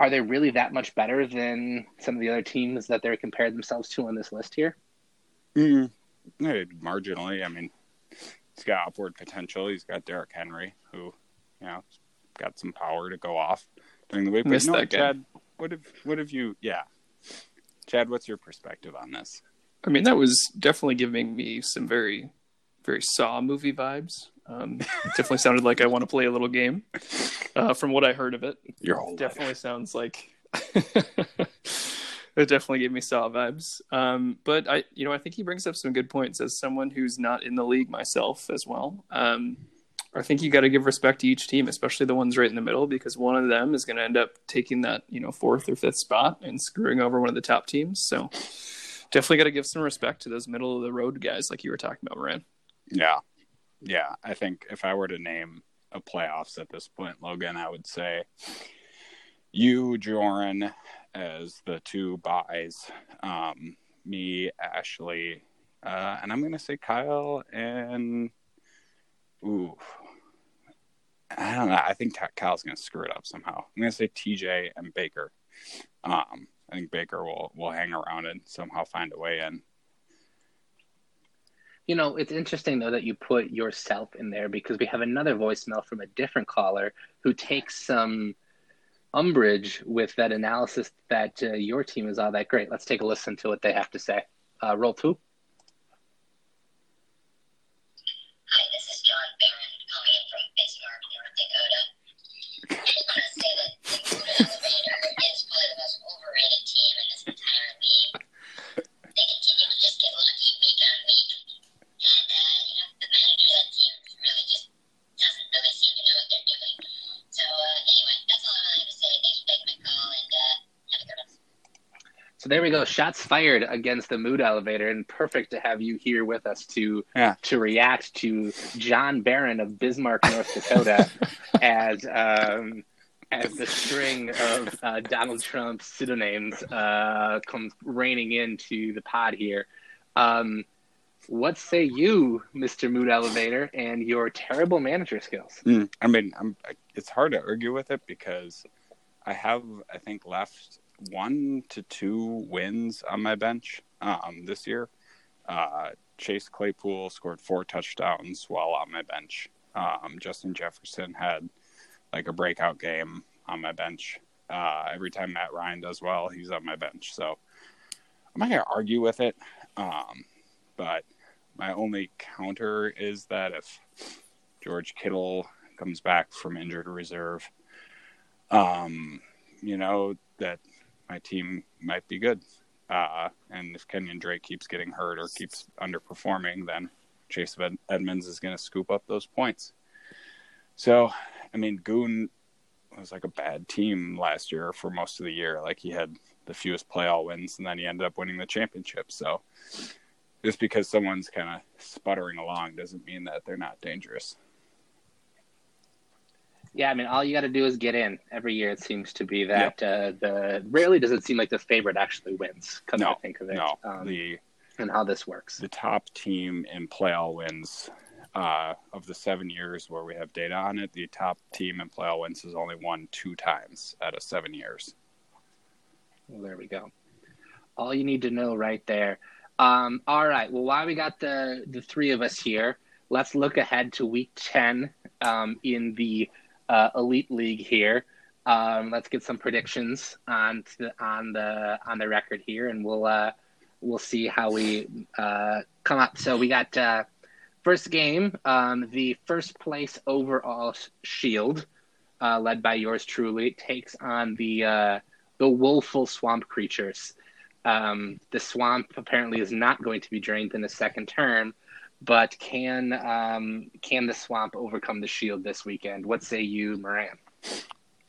[0.00, 3.54] are they really that much better than some of the other teams that they're compared
[3.54, 4.76] themselves to on this list here?
[5.56, 5.90] Mm,
[6.40, 7.44] marginally.
[7.44, 7.70] I mean,
[8.10, 9.68] he's got upward potential.
[9.68, 11.14] He's got Derrick Henry, who,
[11.60, 11.84] you know,
[12.38, 13.64] got some power to go off
[14.08, 14.44] during the week.
[14.44, 15.24] But Missed no, that Chad,
[15.56, 16.56] what have what have you?
[16.60, 16.82] Yeah,
[17.86, 19.42] Chad, what's your perspective on this?
[19.86, 22.30] I mean, that was definitely giving me some very,
[22.84, 24.28] very Saw movie vibes.
[24.46, 24.78] Um,
[25.16, 26.82] definitely sounded like I want to play a little game.
[27.56, 29.58] Uh, from what I heard of it, your whole definitely life.
[29.58, 30.30] sounds like
[30.74, 33.80] it definitely gave me Saw vibes.
[33.92, 36.90] Um, but I, you know, I think he brings up some good points as someone
[36.90, 39.04] who's not in the league myself as well.
[39.10, 39.56] Um,
[40.16, 42.54] I think you got to give respect to each team, especially the ones right in
[42.54, 45.32] the middle, because one of them is going to end up taking that you know
[45.32, 48.00] fourth or fifth spot and screwing over one of the top teams.
[48.00, 48.30] So
[49.10, 51.70] definitely got to give some respect to those middle of the road guys, like you
[51.70, 52.44] were talking about, Moran.
[52.90, 53.18] Yeah,
[53.84, 54.14] yeah.
[54.22, 57.86] I think if I were to name a playoffs at this point, Logan, I would
[57.86, 58.24] say
[59.52, 60.72] you, Joran,
[61.14, 62.90] as the two buys.
[63.22, 65.42] Um, me, Ashley,
[65.82, 68.30] uh, and I'm going to say Kyle and
[69.44, 69.76] ooh,
[71.36, 71.80] I don't know.
[71.82, 73.58] I think Kyle's going to screw it up somehow.
[73.58, 75.32] I'm going to say TJ and Baker.
[76.02, 79.62] Um, I think Baker will will hang around and somehow find a way in.
[81.86, 85.34] You know, it's interesting though that you put yourself in there because we have another
[85.36, 86.92] voicemail from a different caller
[87.22, 88.34] who takes some
[89.12, 92.70] umbrage with that analysis that uh, your team is all that great.
[92.70, 94.22] Let's take a listen to what they have to say.
[94.62, 95.18] Uh, roll two.
[122.44, 122.84] So there we go.
[122.84, 127.02] Shots fired against the mood elevator, and perfect to have you here with us to
[127.16, 127.36] yeah.
[127.40, 131.10] to react to John Barron of Bismarck, North Dakota,
[131.62, 132.84] as um,
[133.32, 139.66] as the string of uh, Donald Trump pseudonyms uh, comes raining into the pod here.
[140.14, 140.66] Um,
[141.28, 145.62] what say you, Mister Mood Elevator, and your terrible manager skills?
[145.64, 146.56] Mm, I mean, I'm,
[146.94, 148.66] it's hard to argue with it because
[149.24, 154.88] I have, I think, left one to two wins on my bench um, this year.
[155.48, 159.48] Uh, Chase Claypool scored four touchdowns while on my bench.
[159.74, 161.48] Um, Justin Jefferson had
[162.12, 164.20] like a breakout game on my bench.
[164.48, 167.14] Uh, every time Matt Ryan does well, he's on my bench.
[167.14, 167.38] So
[168.34, 169.36] I'm not going to argue with it.
[169.76, 170.24] Um,
[170.76, 171.04] but
[171.56, 173.80] my only counter is that if
[174.62, 177.48] George Kittle comes back from injured reserve,
[178.50, 179.20] um,
[179.60, 180.60] you know, that
[181.08, 182.40] my team might be good.
[182.88, 186.90] Uh, and if Kenyon Drake keeps getting hurt or keeps underperforming, then
[187.28, 187.56] Chase
[187.88, 189.72] Edmonds is going to scoop up those points.
[190.76, 191.10] So,
[191.52, 192.28] I mean, Goon
[192.96, 195.60] was like a bad team last year for most of the year.
[195.62, 199.10] Like he had the fewest playoff wins, and then he ended up winning the championship.
[199.10, 199.40] So,
[200.44, 204.36] just because someone's kind of sputtering along doesn't mean that they're not dangerous.
[206.74, 208.18] Yeah, I mean, all you got to do is get in.
[208.32, 209.82] Every year, it seems to be that yep.
[209.82, 212.82] uh, the rarely does it seem like the favorite actually wins.
[212.86, 213.78] Come no, to think of it, no.
[213.84, 214.38] Um, the
[214.78, 215.58] and how this works.
[215.58, 217.90] The top team in playoff wins
[218.34, 221.88] uh, of the seven years where we have data on it, the top team in
[221.88, 224.94] playoff wins has only won two times out of seven years.
[226.28, 226.90] Well, there we go.
[227.76, 229.18] All you need to know right there.
[229.58, 230.50] Um, all right.
[230.50, 232.78] Well, while we got the the three of us here,
[233.10, 236.28] let's look ahead to Week Ten um, in the
[236.68, 238.04] uh, elite league here.
[238.46, 243.06] Um, let's get some predictions on the, on the on the record here, and we'll
[243.06, 243.32] uh,
[243.80, 246.18] we'll see how we uh, come up.
[246.18, 247.04] So we got uh,
[247.62, 251.66] first game, um, the first place overall shield,
[252.20, 255.00] uh, led by yours truly, takes on the uh,
[255.38, 257.14] the woeful swamp creatures.
[257.64, 261.54] Um, the swamp apparently is not going to be drained in the second term,
[262.04, 266.04] but can um, can the swamp overcome the shield this weekend?
[266.04, 267.18] What say you, Moran?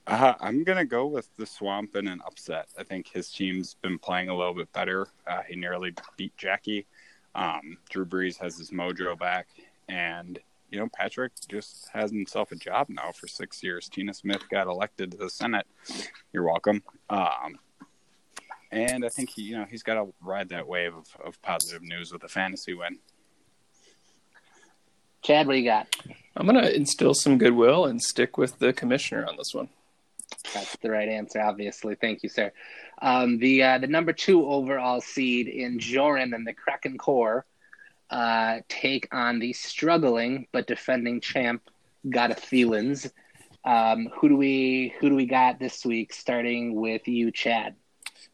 [0.07, 2.67] Uh, I'm gonna go with the swamp in an upset.
[2.77, 5.07] I think his team's been playing a little bit better.
[5.25, 6.85] Uh, he nearly beat Jackie.
[7.33, 9.47] Um, Drew Brees has his mojo back,
[9.87, 10.39] and
[10.71, 13.89] you know Patrick just has himself a job now for six years.
[13.89, 15.67] Tina Smith got elected to the Senate.
[16.33, 16.83] You're welcome.
[17.09, 17.59] Um,
[18.71, 21.81] and I think he, you know, he's got to ride that wave of, of positive
[21.81, 22.99] news with a fantasy win.
[25.25, 25.87] Chad, what do you got?
[26.37, 29.69] I'm going to instill some goodwill and stick with the commissioner on this one.
[30.53, 31.95] That's the right answer, obviously.
[31.95, 32.51] Thank you, sir.
[33.01, 37.43] Um, the uh, the number two overall seed in Joran and the Kraken Core
[38.11, 41.63] uh, take on the struggling but defending champ
[42.07, 43.09] Gotta Thielens.
[43.63, 46.13] Um, who do we who do we got this week?
[46.13, 47.75] Starting with you, Chad.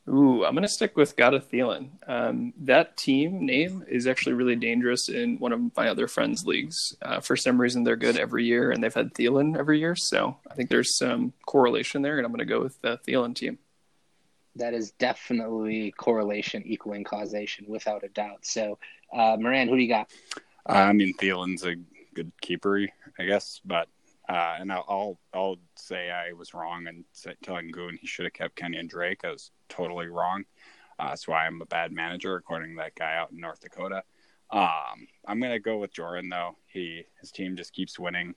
[0.10, 1.90] Ooh, I'm going to stick with Gotta Thielen.
[2.08, 6.96] Um, that team name is actually really dangerous in one of my other friends' leagues.
[7.02, 9.96] Uh, for some reason, they're good every year, and they've had Thielen every year.
[9.96, 13.36] So I think there's some correlation there, and I'm going to go with the Thielen
[13.36, 13.60] team.
[14.56, 18.46] That is definitely correlation equaling causation, without a doubt.
[18.46, 18.80] So,
[19.14, 20.10] uh, Moran, who do you got?
[20.66, 21.76] I mean, Thielen's a
[22.14, 23.88] good keeper, I guess, but
[24.30, 27.06] uh, and I'll, I'll, I'll say I was wrong in
[27.44, 29.22] telling Goon he should have kept Kenny and Drake.
[29.24, 30.46] I was totally wrong.
[31.00, 34.04] Uh, that's why I'm a bad manager, according to that guy out in North Dakota.
[34.52, 36.58] Um, I'm gonna go with Jordan though.
[36.68, 38.36] He his team just keeps winning,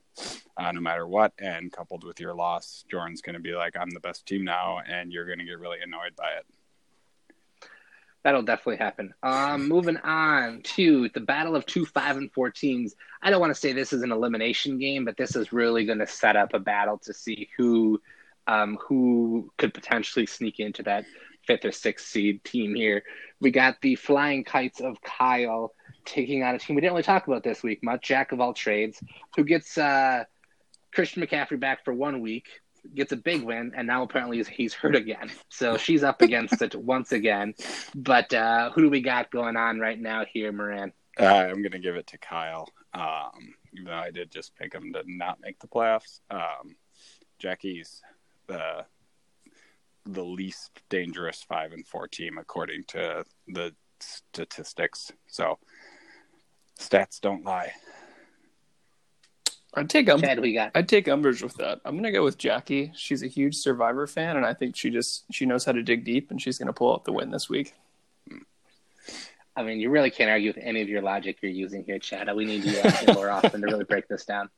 [0.55, 1.33] uh, no matter what.
[1.39, 5.11] And coupled with your loss, Jordan's gonna be like, "I'm the best team now," and
[5.11, 6.45] you're gonna get really annoyed by it.
[8.25, 9.13] That'll definitely happen.
[9.21, 12.95] Um, moving on to the battle of two five and four teams.
[13.21, 15.99] I don't want to say this is an elimination game, but this is really going
[15.99, 18.01] to set up a battle to see who
[18.47, 21.05] um, who could potentially sneak into that
[21.45, 23.03] fifth or sixth seed team here.
[23.41, 27.27] We got the Flying Kites of Kyle taking on a team we didn't really talk
[27.27, 29.03] about this week much, Jack of all trades,
[29.35, 30.23] who gets uh,
[30.91, 32.47] Christian McCaffrey back for one week,
[32.93, 35.31] gets a big win, and now apparently he's, he's hurt again.
[35.49, 37.55] So she's up against it once again.
[37.95, 40.93] But uh, who do we got going on right now here, Moran?
[41.19, 42.67] Uh, I'm going to give it to Kyle.
[42.93, 46.19] Um, even though I did just pick him to not make the playoffs.
[46.29, 46.75] Um,
[47.39, 48.01] Jackie's
[48.47, 48.85] the
[50.05, 55.11] the least dangerous five and four team according to the statistics.
[55.27, 55.57] So
[56.79, 57.73] Stats don't lie.
[59.75, 60.71] I'd take um, Chad, we got.
[60.73, 61.81] I'd take umbrage with that.
[61.83, 62.91] I'm gonna go with Jackie.
[62.95, 66.05] She's a huge Survivor fan, and I think she just she knows how to dig
[66.05, 67.73] deep, and she's gonna pull out the win this week.
[69.57, 72.33] I mean, you really can't argue with any of your logic you're using here, Chad.
[72.35, 74.49] We need you uh, more often to really break this down.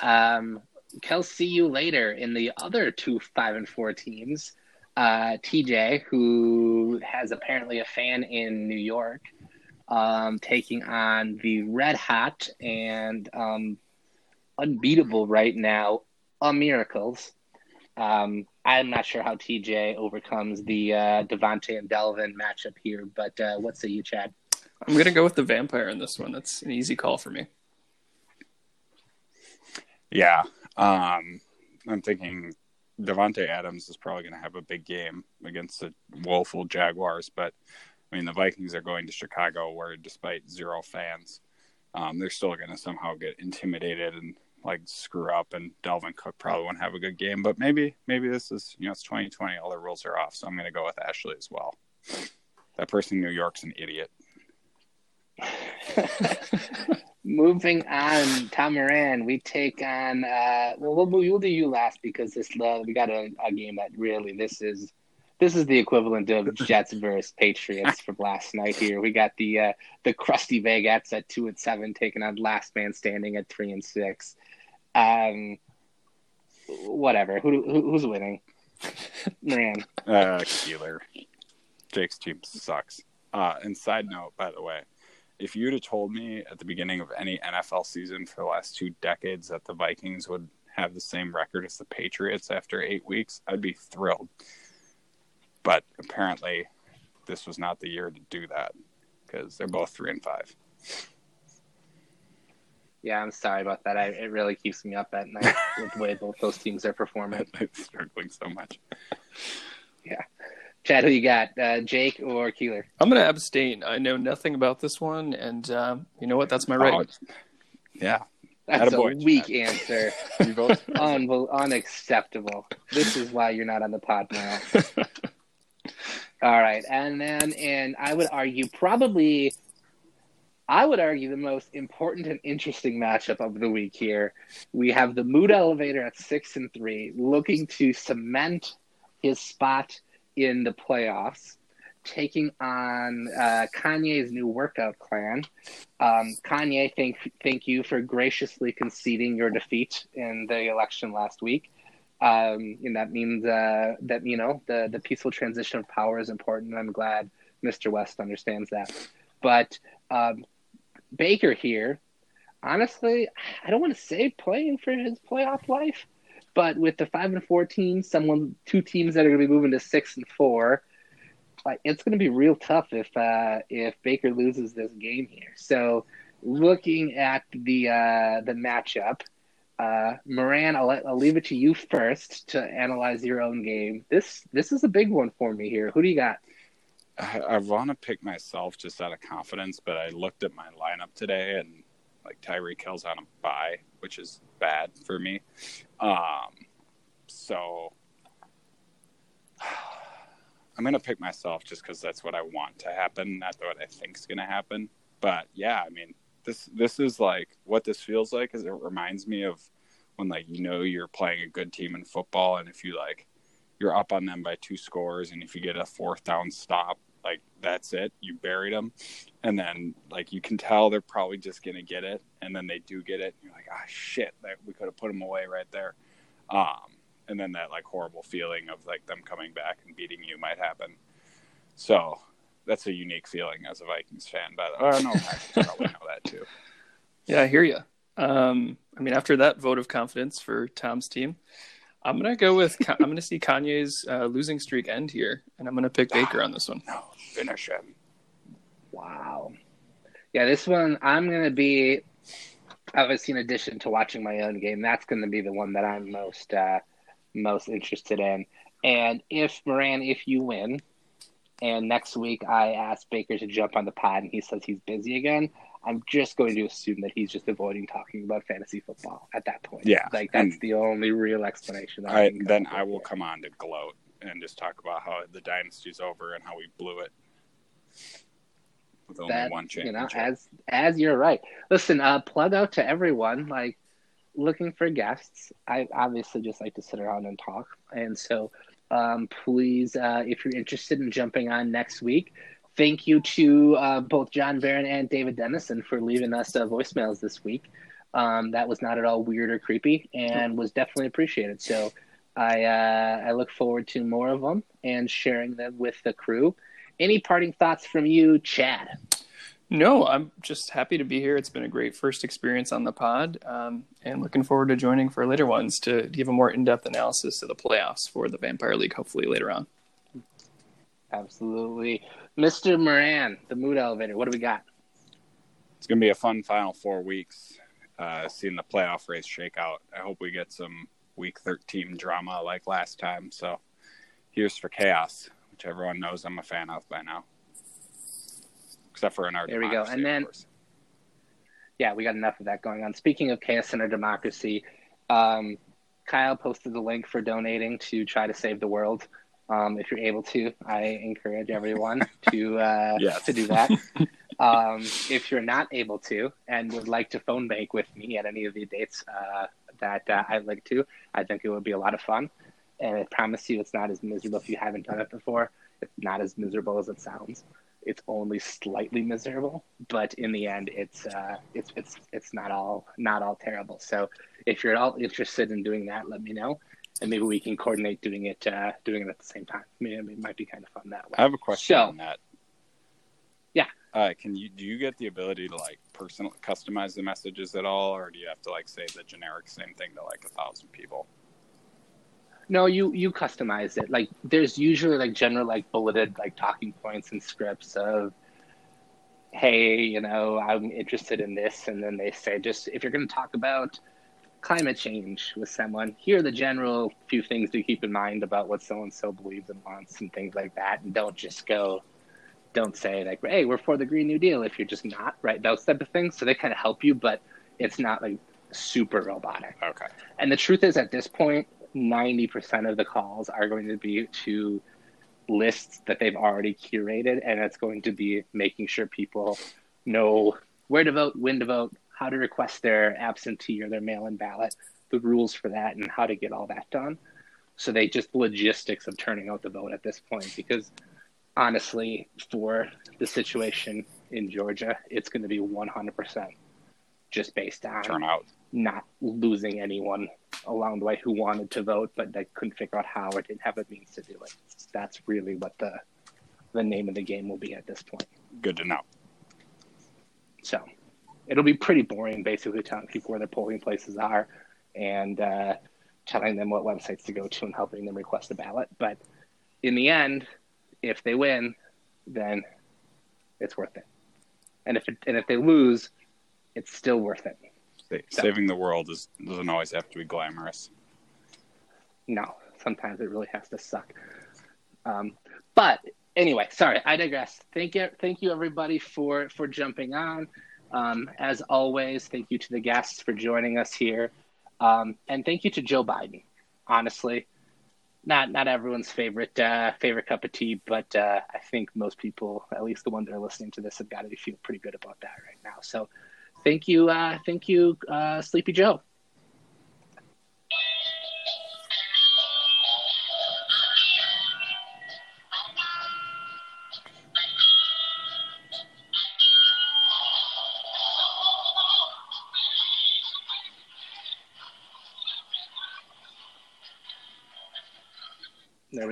[0.00, 0.62] Um,
[1.00, 4.52] Kel, see you later in the other two five and four teams.
[4.96, 9.22] Uh, TJ, who has apparently a fan in New York,
[9.88, 13.78] um, taking on the red hot and um,
[14.58, 16.02] unbeatable right now,
[16.40, 17.32] on Miracles.
[17.96, 23.38] Um, I'm not sure how TJ overcomes the uh, Davante and Dalvin matchup here, but
[23.40, 24.32] uh, what say you, Chad?
[24.86, 26.32] I'm gonna go with the vampire in this one.
[26.32, 27.46] That's an easy call for me.
[30.10, 30.42] Yeah,
[30.76, 31.40] um,
[31.88, 32.52] I'm thinking
[33.00, 37.54] Davante Adams is probably going to have a big game against the woeful Jaguars, but
[38.12, 41.40] I mean, the Vikings are going to Chicago, where despite zero fans,
[41.94, 45.52] um, they're still going to somehow get intimidated and like screw up.
[45.52, 47.42] And Dalvin Cook probably won't have a good game.
[47.42, 50.34] But maybe, maybe this is you know it's 2020, all the rules are off.
[50.34, 51.74] So I'm going to go with Ashley as well.
[52.78, 54.10] That person in New York's an idiot.
[57.24, 60.24] Moving on, Tom Moran, we take on.
[60.24, 63.76] Uh, well, we'll, we'll do you last because this uh, we got a, a game
[63.76, 64.92] that really this is
[65.42, 68.76] this is the equivalent of Jets versus Patriots from last night.
[68.76, 69.72] Here we got the uh,
[70.04, 73.82] the crusty Vegas at two and seven, taking on Last Man Standing at three and
[73.82, 74.36] six.
[74.94, 75.58] Um,
[76.84, 77.40] whatever.
[77.40, 78.40] Who, who who's winning?
[79.42, 81.02] Man, uh, Keeler.
[81.90, 83.00] Jake's team sucks.
[83.32, 84.82] Uh, and side note, by the way,
[85.40, 88.76] if you'd have told me at the beginning of any NFL season for the last
[88.76, 93.02] two decades that the Vikings would have the same record as the Patriots after eight
[93.06, 94.28] weeks, I'd be thrilled
[95.62, 96.66] but apparently
[97.26, 98.72] this was not the year to do that
[99.26, 100.54] because they're both three and five.
[103.02, 103.96] Yeah, I'm sorry about that.
[103.96, 106.92] I, it really keeps me up at night with the way both those teams are
[106.92, 107.46] performing.
[107.58, 108.78] They're struggling so much.
[110.04, 110.22] Yeah.
[110.84, 112.86] Chad, who you got, uh, Jake or Keeler?
[113.00, 113.84] I'm going to abstain.
[113.84, 116.48] I know nothing about this one, and um, you know what?
[116.48, 116.92] That's my right.
[116.92, 117.26] Oh,
[117.94, 118.22] yeah,
[118.66, 119.68] that's a weak Chad.
[119.68, 120.12] answer.
[120.98, 122.66] Un- unacceptable.
[122.90, 124.58] This is why you're not on the pod now.
[126.42, 129.54] All right, and then and I would argue probably
[130.68, 134.32] I would argue the most important and interesting matchup of the week here.
[134.72, 138.74] We have the mood elevator at six and three, looking to cement
[139.22, 140.00] his spot
[140.34, 141.56] in the playoffs,
[142.04, 145.44] taking on uh, Kanye's new workout clan.
[146.00, 151.70] Um, Kanye, thank thank you for graciously conceding your defeat in the election last week.
[152.22, 156.28] Um, and that means uh, that you know the the peaceful transition of power is
[156.28, 156.70] important.
[156.70, 157.30] And I'm glad
[157.64, 157.90] Mr.
[157.90, 158.92] West understands that.
[159.42, 159.76] But
[160.08, 160.44] um,
[161.14, 161.98] Baker here,
[162.62, 163.28] honestly,
[163.64, 166.06] I don't want to say playing for his playoff life,
[166.54, 169.52] but with the five and four teams, someone two teams that are going to be
[169.52, 170.82] moving to six and four,
[171.82, 175.54] it's going to be real tough if uh, if Baker loses this game here.
[175.56, 176.04] So
[176.42, 179.22] looking at the uh, the matchup.
[179.82, 184.04] Uh, Moran, I'll, I'll leave it to you first to analyze your own game.
[184.08, 185.90] This this is a big one for me here.
[185.90, 186.36] Who do you got?
[187.18, 190.66] I, I want to pick myself just out of confidence, but I looked at my
[190.68, 191.82] lineup today and
[192.24, 195.40] like Tyreek Hill's on a bye, which is bad for me.
[195.98, 196.54] Um,
[197.26, 197.92] so
[200.78, 203.86] I'm gonna pick myself just because that's what I want to happen, not what I
[203.86, 204.88] think's gonna happen.
[205.20, 206.14] But yeah, I mean,
[206.44, 208.54] this this is like what this feels like.
[208.54, 209.60] Is it reminds me of
[210.22, 213.26] when like you know you're playing a good team in football, and if you like
[213.80, 216.96] you're up on them by two scores, and if you get a fourth down stop,
[217.24, 218.92] like that's it, you buried them,
[219.42, 222.78] and then like you can tell they're probably just gonna get it, and then they
[222.78, 225.66] do get it, you're like, ah, shit, that we could have put them away right
[225.72, 225.94] there.
[226.50, 230.38] Um, and then that like horrible feeling of like them coming back and beating you
[230.38, 230.94] might happen.
[231.74, 232.20] So
[232.64, 234.52] that's a unique feeling as a Vikings fan.
[234.56, 236.44] But I don't know, I probably know that too.
[237.24, 237.78] Yeah, I hear you.
[238.16, 241.36] Um, I mean, after that vote of confidence for Tom's team,
[242.04, 245.74] I'm gonna go with I'm gonna see Kanye's uh, losing streak end here, and I'm
[245.74, 246.82] gonna pick Baker on this one.
[246.86, 247.94] No, finish him.
[248.90, 249.52] Wow.
[250.32, 252.00] Yeah, this one I'm gonna be
[252.94, 256.10] obviously in addition to watching my own game, that's gonna be the one that I'm
[256.10, 256.80] most uh,
[257.34, 258.46] most interested in.
[258.84, 260.82] And if Moran, if you win,
[261.62, 264.80] and next week I ask Baker to jump on the pod and he says he's
[264.86, 265.50] busy again,
[265.84, 269.62] I'm just going to assume that he's just avoiding talking about fantasy football at that
[269.62, 269.86] point.
[269.86, 272.06] Yeah, like that's the only real explanation.
[272.06, 275.40] I, I then I will come on to gloat and just talk about how the
[275.40, 277.12] dynasty's over and how we blew it
[279.08, 280.12] with only that, one championship.
[280.12, 281.40] You know, as as you're right.
[281.70, 283.46] Listen, uh, plug out to everyone.
[283.46, 283.78] Like
[284.34, 285.52] looking for guests.
[285.66, 287.66] I obviously just like to sit around and talk.
[287.92, 288.50] And so
[288.90, 292.32] um, please, uh, if you're interested in jumping on next week,
[292.76, 297.20] thank you to uh, both John Barron and David Dennison for leaving us uh, voicemails
[297.20, 297.64] this week.
[298.14, 301.62] Um, that was not at all weird or creepy and was definitely appreciated.
[301.62, 301.92] So
[302.36, 306.54] I, uh, I look forward to more of them and sharing them with the crew.
[307.00, 308.98] Any parting thoughts from you, Chad?
[309.70, 311.36] No, I'm just happy to be here.
[311.38, 315.08] It's been a great first experience on the pod, um, and looking forward to joining
[315.08, 318.76] for later ones to give a more in-depth analysis of the playoffs for the Vampire
[318.76, 319.66] League, hopefully later on.
[321.12, 322.02] Absolutely,
[322.38, 322.78] Mr.
[322.78, 324.16] Moran, the mood elevator.
[324.16, 324.62] What do we got?
[325.78, 327.58] It's gonna be a fun final four weeks.
[327.98, 329.82] Uh, seeing the playoff race shake out.
[329.96, 333.30] I hope we get some Week 13 drama like last time.
[333.30, 333.60] So,
[334.30, 337.24] here's for chaos, which everyone knows I'm a fan of by now
[339.02, 340.24] except for in our there we go and then
[341.78, 344.62] yeah we got enough of that going on speaking of chaos in our democracy
[345.10, 345.58] um,
[346.06, 349.08] kyle posted the link for donating to try to save the world
[349.52, 352.00] um, if you're able to i encourage everyone
[352.30, 353.22] to uh, yes.
[353.24, 353.70] to do that.
[354.40, 354.80] Um,
[355.10, 358.46] if you're not able to and would like to phone bank with me at any
[358.46, 359.46] of the dates uh,
[359.78, 360.84] that uh, i'd like to
[361.14, 362.30] i think it would be a lot of fun.
[362.80, 365.50] And i promise you it's not as miserable if you haven't done it before.
[365.82, 367.44] It's not as miserable as it sounds.
[367.82, 372.86] It's only slightly miserable, but in the end, it's uh, it's it's it's not all
[372.96, 373.78] not all terrible.
[373.80, 374.08] So
[374.46, 376.60] if you're at all interested in doing that, let me know,
[377.00, 379.64] and maybe we can coordinate doing it uh, doing it at the same time.
[379.80, 381.16] Maybe it might be kind of fun that way.
[381.18, 382.18] I have a question so, on that.
[383.54, 383.66] Yeah.
[383.94, 387.64] Uh, can you do you get the ability to like personal customize the messages at
[387.64, 390.28] all, or do you have to like say the generic same thing to like a
[390.28, 391.06] thousand people?
[392.48, 393.90] No, you you customize it.
[393.90, 398.12] Like there's usually like general like bulleted like talking points and scripts of
[399.32, 403.08] hey, you know, I'm interested in this and then they say just if you're going
[403.08, 403.80] to talk about
[404.42, 408.48] climate change with someone, here are the general few things to keep in mind about
[408.48, 411.82] what so and so believes and wants and things like that and don't just go
[412.52, 415.42] don't say like, "Hey, we're for the Green New Deal" if you're just not, right?
[415.42, 416.16] Those type of things.
[416.18, 417.22] So they kind of help you, but
[417.58, 418.18] it's not like
[418.50, 419.56] super robotic.
[419.62, 419.86] Okay.
[420.18, 424.06] And the truth is, at this point, 90% of the calls are going to be
[424.24, 424.60] to
[425.28, 429.38] lists that they've already curated, and it's going to be making sure people
[429.86, 430.36] know
[430.68, 434.16] where to vote, when to vote, how to request their absentee or their mail in
[434.16, 434.56] ballot,
[434.90, 436.98] the rules for that, and how to get all that done.
[437.56, 440.72] So they just logistics of turning out the vote at this point, because
[441.36, 446.26] honestly, for the situation in Georgia, it's going to be 100%
[447.12, 450.08] just based on turnout, not losing anyone
[450.46, 453.42] along the way who wanted to vote, but they couldn't figure out how or didn't
[453.42, 454.34] have the means to do it.
[454.72, 455.72] That's really what the
[456.52, 458.06] the name of the game will be at this point.
[458.40, 458.80] Good to know.
[460.42, 460.60] So
[461.26, 464.28] it'll be pretty boring, basically telling people where their polling places are
[464.74, 465.54] and uh,
[466.06, 468.68] telling them what websites to go to and helping them request a ballot.
[468.78, 468.98] But
[469.62, 470.26] in the end,
[470.82, 471.54] if they win,
[472.06, 472.42] then
[473.40, 473.86] it's worth it.
[474.66, 475.90] And if it, and if they lose,
[476.54, 477.36] it's still worth it.
[478.10, 480.70] Saving the world is, doesn't always have to be glamorous.
[482.08, 483.92] No, sometimes it really has to suck.
[484.86, 485.12] Um,
[485.54, 485.80] but
[486.16, 487.40] anyway, sorry, I digress.
[487.52, 490.28] Thank you, thank you everybody for for jumping on.
[490.72, 494.10] Um, as always, thank you to the guests for joining us here,
[494.60, 496.22] um, and thank you to Joe Biden.
[496.66, 497.26] Honestly,
[498.04, 502.46] not not everyone's favorite uh, favorite cup of tea, but uh, I think most people,
[502.54, 504.74] at least the ones that are listening to this, have got to feel pretty good
[504.74, 505.60] about that right now.
[505.60, 505.88] So,
[506.44, 508.80] thank you, uh, thank you, uh, Sleepy Joe.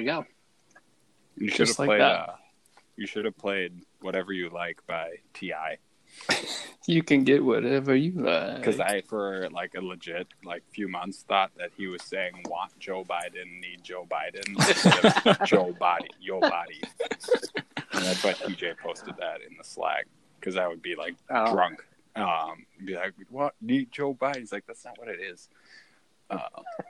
[0.01, 0.26] We go.
[1.36, 2.01] You should have like played.
[2.01, 2.26] uh,
[2.96, 5.53] you should have played "Whatever You Like" by Ti.
[6.86, 8.57] You can get whatever you like.
[8.57, 12.76] Because I, for like a legit like few months, thought that he was saying "Want
[12.80, 14.57] Joe Biden, need Joe Biden,
[15.46, 16.80] Joe body, yo body."
[17.92, 20.07] And that's why TJ posted that in the Slack
[20.40, 21.53] because I would be like Oh.
[21.53, 21.84] drunk,
[22.16, 25.48] um, be like, "What need Joe Biden?" He's like, "That's not what it is."
[26.30, 26.38] Uh,